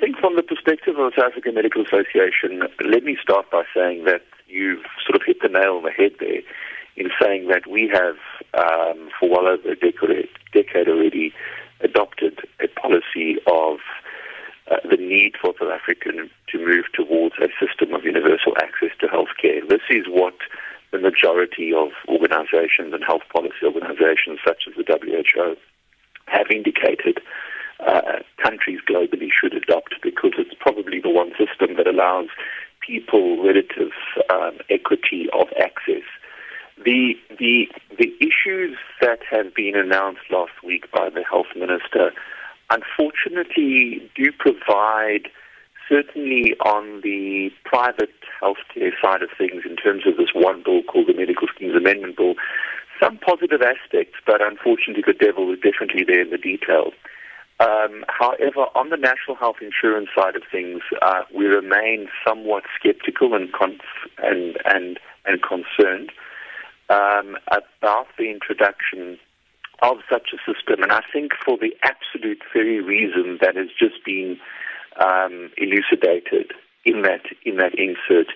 [0.00, 4.04] think from the perspective of the South African Medical Association, let me start by saying
[4.04, 6.42] that you've sort of hit the nail on the head there
[6.96, 8.16] in saying that we have,
[8.54, 11.32] um, for well over a decade, decade already,
[11.80, 13.78] adopted a policy of
[14.70, 16.10] uh, the need for South Africa
[16.48, 19.66] to move towards a system of universal access to healthcare.
[19.68, 20.34] This is what
[20.90, 25.56] the majority of organizations and health policy organizations such as the WHO
[26.26, 27.20] have indicated
[27.88, 32.28] uh, countries globally should adopt because it's probably the one system that allows
[32.86, 33.92] people relative
[34.30, 36.04] um, equity of access.
[36.84, 37.66] The, the,
[37.98, 42.12] the issues that have been announced last week by the health minister
[42.70, 45.28] unfortunately do provide
[45.88, 51.06] certainly on the private healthcare side of things in terms of this one bill called
[51.08, 52.34] the Medical Schemes Amendment Bill,
[53.00, 56.92] some positive aspects, but unfortunately the devil is definitely there in the details.
[57.60, 63.34] Um, however, on the national health insurance side of things, uh, we remain somewhat skeptical
[63.34, 63.80] and conf-
[64.18, 66.12] and and and concerned
[66.88, 69.18] um, about the introduction
[69.82, 70.82] of such a system.
[70.82, 74.38] And I think for the absolute very reason that has just been
[75.00, 76.52] um, elucidated
[76.84, 78.28] in that in that insert.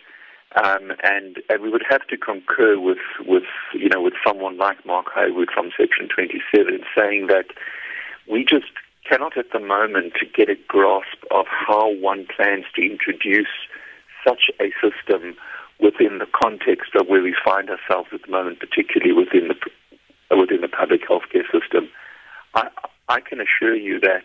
[0.54, 4.84] Um, and, and we would have to concur with, with, you know, with someone like
[4.84, 7.46] Mark Heywood from Section 27 saying that
[8.30, 8.66] we just
[9.08, 13.52] cannot at the moment to get a grasp of how one plans to introduce
[14.26, 15.36] such a system
[15.80, 19.56] within the context of where we find ourselves at the moment, particularly within the
[20.36, 21.88] within the public healthcare system.
[22.54, 22.68] I,
[23.08, 24.24] I can assure you that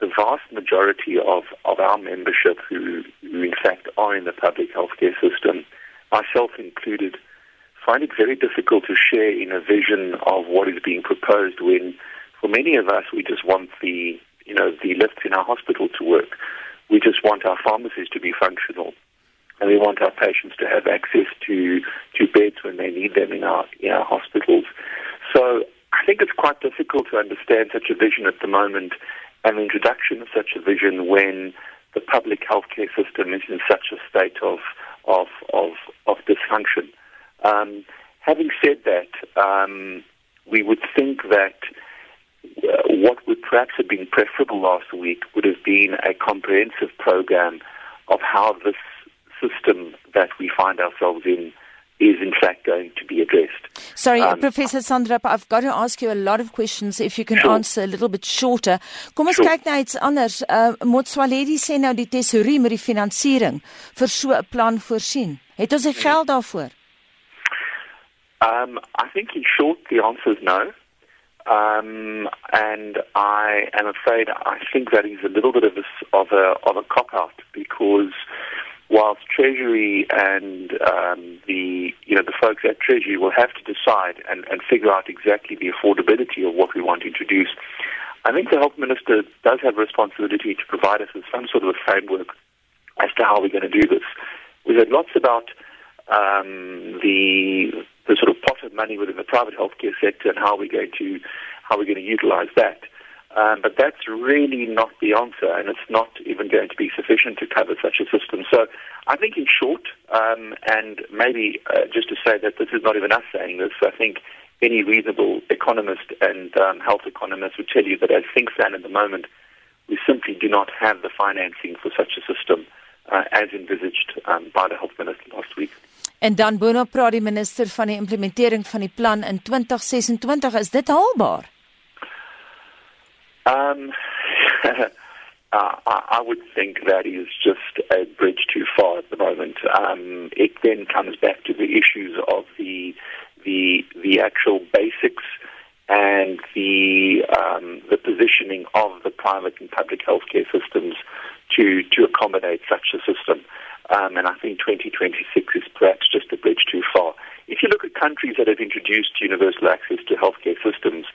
[0.00, 4.74] the vast majority of, of our membership who, who in fact are in the public
[4.74, 5.64] healthcare system,
[6.12, 7.16] myself included,
[7.84, 11.94] find it very difficult to share in a vision of what is being proposed when
[12.40, 15.88] for many of us we just want the you know the lifts in our hospital
[15.98, 16.36] to work.
[16.90, 18.92] We just want our pharmacies to be functional.
[19.60, 21.80] And we want our patients to have access to,
[22.16, 24.64] to beds when they need them in our in our hospitals.
[25.36, 28.92] So I think it's quite difficult to understand such a vision at the moment
[29.44, 31.52] and the introduction of such a vision when
[31.94, 34.58] the public healthcare system is in such a state of
[35.06, 35.72] of of,
[36.06, 36.88] of dysfunction.
[37.44, 37.84] Um,
[38.20, 40.04] having said that, um,
[40.50, 41.56] we would think that
[42.88, 47.60] what would perhaps have been preferable last week would have been a comprehensive program
[48.08, 48.76] of how this
[49.40, 51.52] system that we find ourselves in
[52.00, 53.64] is in fact going to be addressed.
[53.94, 57.26] Sorry, um, Professor Sandrap, I've got to ask you a lot of questions if you
[57.26, 57.50] can sure.
[57.50, 58.78] answer a little bit shorter.
[59.14, 59.44] Kom ons sure.
[59.44, 60.40] kyk na iets anders.
[60.48, 63.60] Uh Motsoaledi sê nou die tesorie met die finansiering
[64.00, 65.38] vir so 'n plan voorsien.
[65.56, 66.70] Het ons die geld daarvoor?
[68.40, 70.72] Um I think in short the answer is no.
[71.46, 76.28] Um, and I am afraid I think that is a little bit of a, of
[76.32, 78.12] a, of a cop out because
[78.90, 84.22] whilst Treasury and um, the you know the folks at Treasury will have to decide
[84.28, 87.48] and, and figure out exactly the affordability of what we want to introduce,
[88.24, 91.64] I think the health minister does have a responsibility to provide us with some sort
[91.64, 92.28] of a framework
[93.00, 94.04] as to how we're going to do this.
[94.66, 95.48] We've lots about
[96.08, 97.72] um, the
[98.08, 100.90] the sort of pot of money within the private healthcare sector and how we're going
[100.98, 101.20] to
[101.62, 102.80] how we're going to utilize that.
[103.36, 107.38] Um, but that's really not the answer, and it's not even going to be sufficient
[107.38, 108.44] to cover such a system.
[108.50, 108.66] So
[109.06, 109.82] I think, in short,
[110.12, 113.70] um, and maybe uh, just to say that this is not even us saying this,
[113.82, 114.18] I think
[114.60, 118.82] any reasonable economist and um, health economist would tell you that as things stand at
[118.82, 119.26] the moment,
[119.88, 122.66] we simply do not have the financing for such a system
[123.12, 125.70] uh, as envisaged um, by the health minister last week.
[126.20, 130.70] En dan boonop praat die minister van die implementering van die plan in 2026 is
[130.70, 131.48] dit haalbaar?
[133.44, 133.92] Um,
[135.52, 139.56] I would think that is just a bridge too far at the moment.
[139.78, 142.94] Um, it then comes back to the issues of the
[143.44, 145.24] the the actual basics
[145.88, 150.94] and the um, the positioning of the private and public healthcare systems
[151.56, 153.40] to to accommodate such a system.
[153.90, 157.14] Um, and I think 2026 is perhaps just a bridge too far.
[157.48, 161.06] If you look at countries that have introduced universal access to healthcare systems,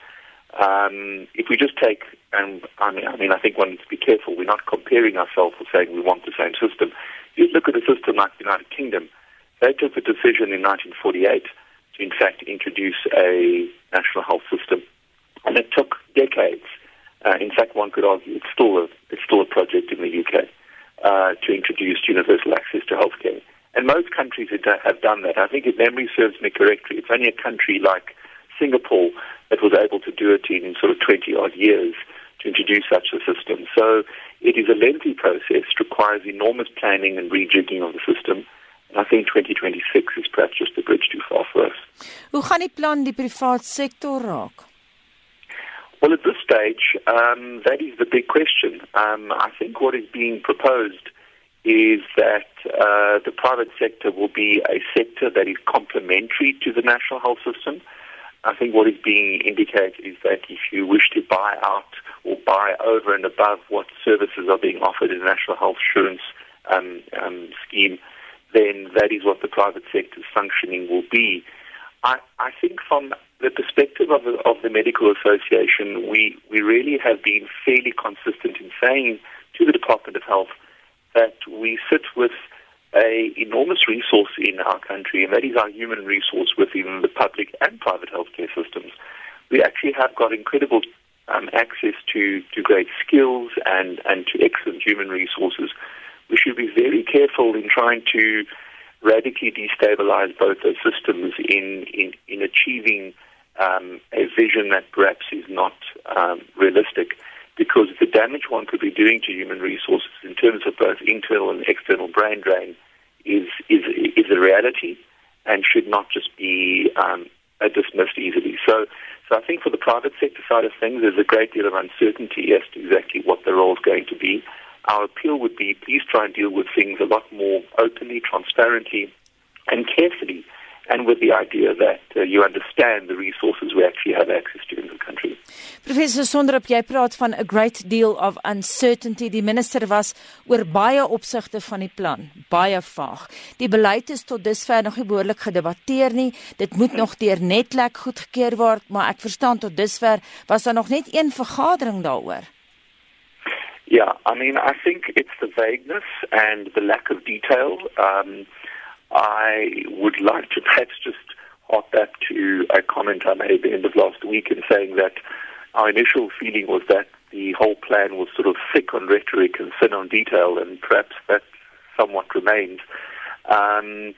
[0.54, 3.88] um, if we just take, and I mean, I mean, I think one needs to
[3.88, 4.36] be careful.
[4.36, 6.92] We're not comparing ourselves or saying we want the same system.
[7.34, 9.08] You look at a system like the United Kingdom.
[9.60, 11.44] They took the decision in 1948
[11.96, 14.80] to, in fact, introduce a national health system,
[15.44, 16.64] and it took decades.
[17.24, 20.12] Uh, in fact, one could argue it's still a it's still a project in the
[20.22, 20.48] UK
[21.04, 23.42] uh, to introduce universal access to healthcare.
[23.76, 25.36] And most countries have done that.
[25.36, 28.16] I think if memory serves me correctly, it's only a country like
[28.58, 29.10] Singapore
[29.50, 31.94] that was able to do it in sort of 20 odd years
[32.40, 33.66] to introduce such a system.
[33.76, 34.02] So
[34.40, 38.46] it is a lengthy process, requires enormous planning and rejigging of the system.
[38.88, 41.76] And I think 2026 is perhaps just a bridge too far for us.
[42.32, 44.64] Hoe gaan die plan die privaat sektor raak?
[46.00, 48.80] Well, at this stage, um, that is the big question.
[48.94, 51.10] Um, I think what is being proposed
[51.66, 52.46] is that
[52.78, 57.38] uh, the private sector will be a sector that is complementary to the national health
[57.42, 57.82] system.
[58.44, 61.90] I think what is being indicated is that if you wish to buy out
[62.22, 66.22] or buy over and above what services are being offered in the national health insurance
[66.70, 67.98] um, um, scheme,
[68.54, 71.42] then that is what the private sector's functioning will be.
[72.04, 73.12] I, I think from
[73.42, 78.62] the perspective of the, of the Medical Association, we, we really have been fairly consistent
[78.62, 79.18] in saying
[79.58, 80.54] to the Department of Health
[81.16, 82.36] that we sit with
[82.94, 87.54] a enormous resource in our country, and that is our human resource within the public
[87.60, 88.92] and private healthcare systems.
[89.50, 90.80] We actually have got incredible
[91.28, 95.70] um, access to, to great skills and, and to excellent human resources.
[96.30, 98.44] We should be very careful in trying to
[99.02, 103.12] radically destabilize both those systems in, in, in achieving
[103.60, 105.74] um, a vision that perhaps is not
[106.14, 107.16] um, realistic
[107.56, 111.50] because the damage one could be doing to human resources in terms of both internal
[111.50, 112.76] and external brain drain
[113.24, 113.82] is is
[114.16, 114.96] is a reality
[115.46, 117.26] and should not just be um,
[117.60, 118.58] dismissed easily.
[118.66, 118.86] So,
[119.28, 121.74] so I think for the private sector side of things, there's a great deal of
[121.74, 124.42] uncertainty as to exactly what the role is going to be.
[124.86, 129.12] Our appeal would be please try and deal with things a lot more openly, transparently,
[129.68, 130.44] and carefully
[130.88, 134.80] and with the idea that uh, you understand the resources we actually have access to
[134.80, 135.36] in the country.
[135.86, 139.28] Professor Sonderop, jy praat van a great deal of uncertainty.
[139.30, 140.14] Die minister was
[140.50, 143.28] oor baie opsigte van die plan, baie vaag.
[143.62, 146.32] Die beleid is tot dusver nog nie behoorlik gedebatteer nie.
[146.58, 150.90] Dit moet nog deur netlek goedgekeur word, maar ek verstaan tot dusver was daar nog
[150.90, 152.46] net een vergadering daaroor.
[153.86, 157.78] Yeah, I mean, I think it's the vagueness and the lack of detail.
[158.02, 158.46] Um,
[159.10, 161.16] I would like to perhaps just
[161.68, 164.96] hark back to a comment I made at the end of last week in saying
[164.96, 165.14] that
[165.74, 169.72] our initial feeling was that the whole plan was sort of thick on rhetoric and
[169.80, 171.42] thin on detail, and perhaps that
[171.98, 172.80] somewhat remains.
[173.46, 174.14] Um,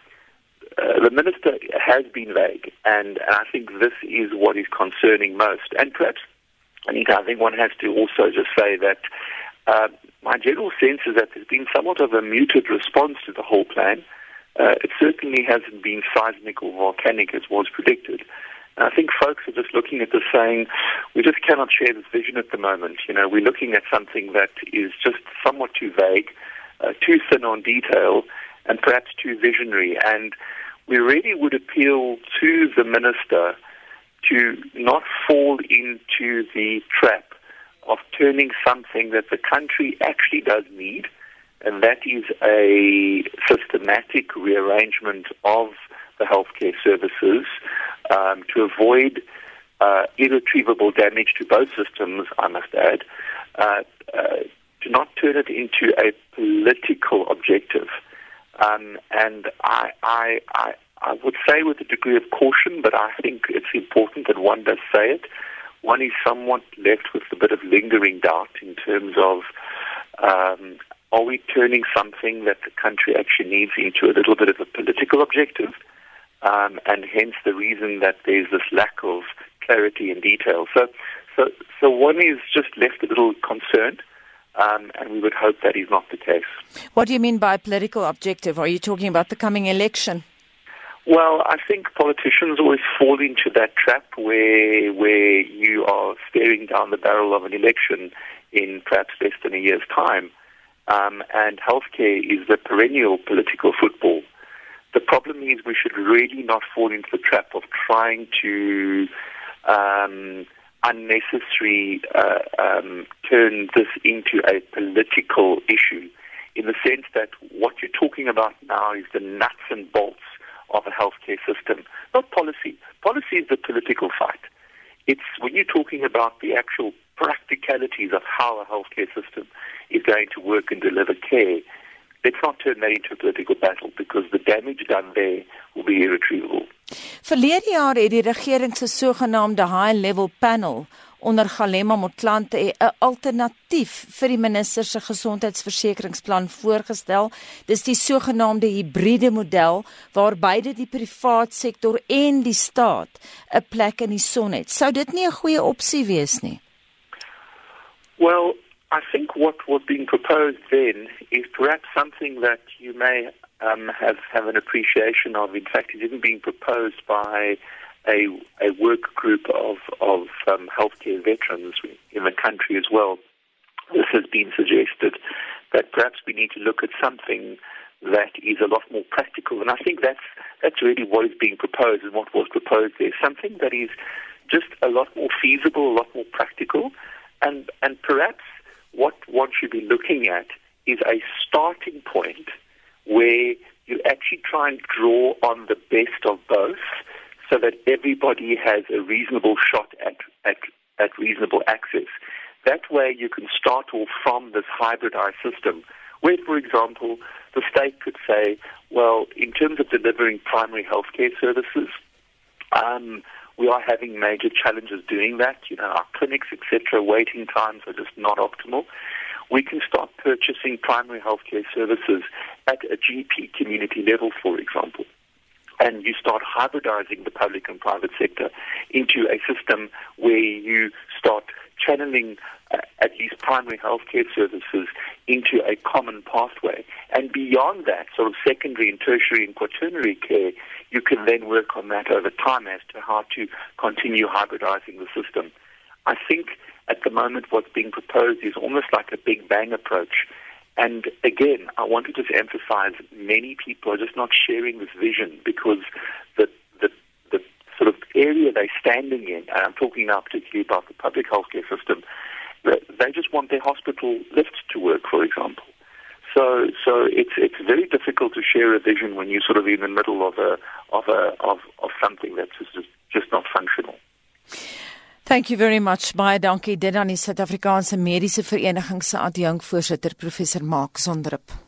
[0.77, 5.73] uh, the minister has been vague, and I think this is what is concerning most.
[5.79, 6.21] And perhaps,
[6.87, 8.99] Anita, I think one has to also just say that
[9.67, 9.89] uh,
[10.23, 13.65] my general sense is that there's been somewhat of a muted response to the whole
[13.65, 14.05] plan.
[14.59, 18.23] Uh, it certainly hasn't been seismic or volcanic as was predicted.
[18.77, 20.67] And I think folks are just looking at this saying,
[21.15, 22.99] we just cannot share this vision at the moment.
[23.09, 26.31] You know, we're looking at something that is just somewhat too vague,
[26.81, 28.23] uh, too thin on detail,
[28.67, 29.99] and perhaps too visionary.
[30.05, 30.33] And
[30.87, 33.55] we really would appeal to the minister
[34.31, 37.33] to not fall into the trap
[37.89, 41.07] of turning something that the country actually does need
[41.63, 45.69] and that is a systematic rearrangement of
[46.19, 47.47] the healthcare services
[48.11, 49.23] um, to avoid
[49.81, 53.05] uh, irretrievable damage to both systems, I must add,
[53.57, 53.83] uh,
[54.13, 54.37] uh,
[54.83, 57.89] to not turn it into a political objective.
[58.65, 63.11] Um, and I, I, I, I would say with a degree of caution, but I
[63.23, 65.23] think it's important that one does say it.
[65.83, 69.43] One is somewhat left with a bit of lingering doubt in terms of
[70.21, 70.79] um,
[71.13, 74.67] are we turning something that the country actually needs into a little bit of a
[74.67, 75.73] political objective?
[76.43, 79.23] Um, and hence the reason that there's this lack of
[79.65, 80.67] clarity and detail.
[80.75, 80.87] So,
[81.35, 81.45] so,
[81.81, 84.03] so one is just left a little concerned,
[84.55, 86.45] um, and we would hope that is not the case.
[86.95, 88.59] What do you mean by political objective?
[88.59, 90.25] Are you talking about the coming election?
[91.07, 96.91] Well, I think politicians always fall into that trap where where you are staring down
[96.91, 98.11] the barrel of an election
[98.53, 100.31] in perhaps less than a year's time
[100.89, 104.23] um, and healthcare is the perennial political football.
[104.95, 109.07] The problem is we should really not fall into the trap of trying to
[109.65, 110.47] um,
[110.85, 116.09] unnecessarily uh, um, turn this into a political issue
[116.57, 120.25] in the sense that what you're talking about now is the nuts and bolts
[120.75, 122.79] of a healthcare system, not policy.
[123.03, 124.41] Policy is the political fight.
[125.07, 126.93] It's when you're talking about the actual
[127.25, 129.47] practicalities of how a healthcare system
[129.97, 131.61] is going to work and deliver care,
[132.25, 135.41] let's not turn that into a political battle because the damage done there
[135.75, 136.67] will be irretrievable.
[137.23, 140.87] Verlede jaar het die regering se sogenaamde high level panel
[141.19, 147.31] onder Galema Motlanthe 'n alternatief vir die minister se gesondheidsversekeringsplan voorgestel.
[147.67, 153.09] Dis die sogenaamde hibriede model waar beide die privaat sektor en die staat
[153.53, 154.71] 'n plek in die son het.
[154.71, 156.61] Sou dit nie 'n goeie opsie wees nie?
[158.21, 158.55] Well,
[158.91, 164.17] I think what was being proposed then is perhaps something that you may um, have,
[164.33, 165.55] have an appreciation of.
[165.55, 167.57] In fact, it isn't being proposed by
[168.09, 168.27] a,
[168.63, 171.75] a work group of, of um, healthcare veterans
[172.13, 173.19] in the country as well.
[173.93, 175.21] This has been suggested
[175.73, 177.57] that perhaps we need to look at something
[178.03, 179.61] that is a lot more practical.
[179.61, 180.25] And I think that's,
[180.63, 183.11] that's really what is being proposed and what was proposed there.
[183.23, 183.91] Something that is
[184.51, 186.91] just a lot more feasible, a lot more practical,
[187.43, 188.45] and, and perhaps
[188.93, 190.47] what one should be looking at
[190.87, 192.49] is a starting point
[193.05, 193.55] where
[193.87, 196.77] you actually try and draw on the best of both
[197.51, 200.57] so that everybody has a reasonable shot at, at,
[200.99, 202.09] at reasonable access.
[202.65, 205.85] That way you can start off from this hybridized system
[206.21, 207.17] where, for example,
[207.55, 208.59] the state could say,
[208.91, 211.89] well, in terms of delivering primary health care services,
[212.73, 213.23] um,
[213.59, 215.59] we are having major challenges doing that.
[215.69, 218.85] You know, our clinics, etc., waiting times are just not optimal.
[219.51, 222.23] We can start purchasing primary healthcare services
[222.67, 225.05] at a GP community level, for example.
[225.81, 228.51] And you start hybridizing the public and private sector
[228.91, 231.45] into a system where you start
[231.79, 232.37] channeling
[232.71, 234.89] at least primary healthcare services
[235.27, 236.85] into a common pathway.
[237.11, 240.53] And beyond that, sort of secondary and tertiary and quaternary care,
[240.91, 243.47] you can then work on that over time as to how to
[243.79, 245.51] continue hybridizing the system.
[246.07, 246.49] I think
[246.89, 250.27] at the moment what's being proposed is almost like a big bang approach.
[250.77, 255.39] And again, I want to just emphasize many people are just not sharing this vision
[255.45, 255.79] because
[256.37, 256.49] the,
[256.81, 256.89] the,
[257.33, 257.41] the
[257.77, 261.69] sort of area they're standing in, and I'm talking now particularly about the public healthcare
[261.69, 262.03] system,
[262.65, 265.65] they just want their hospital lifts to work, for example.
[266.35, 269.81] So, so it's it's very difficult to share a vision when you're sort of in
[269.81, 270.59] the middle of a
[270.93, 273.97] of a of of something that's just just not functional.
[275.25, 276.15] Thank you very much.
[276.15, 281.68] Baie dankie dit aan die Suid-Afrikaanse Mediese Vereniging se adjunkvoorsitter professor Mark Sondrup.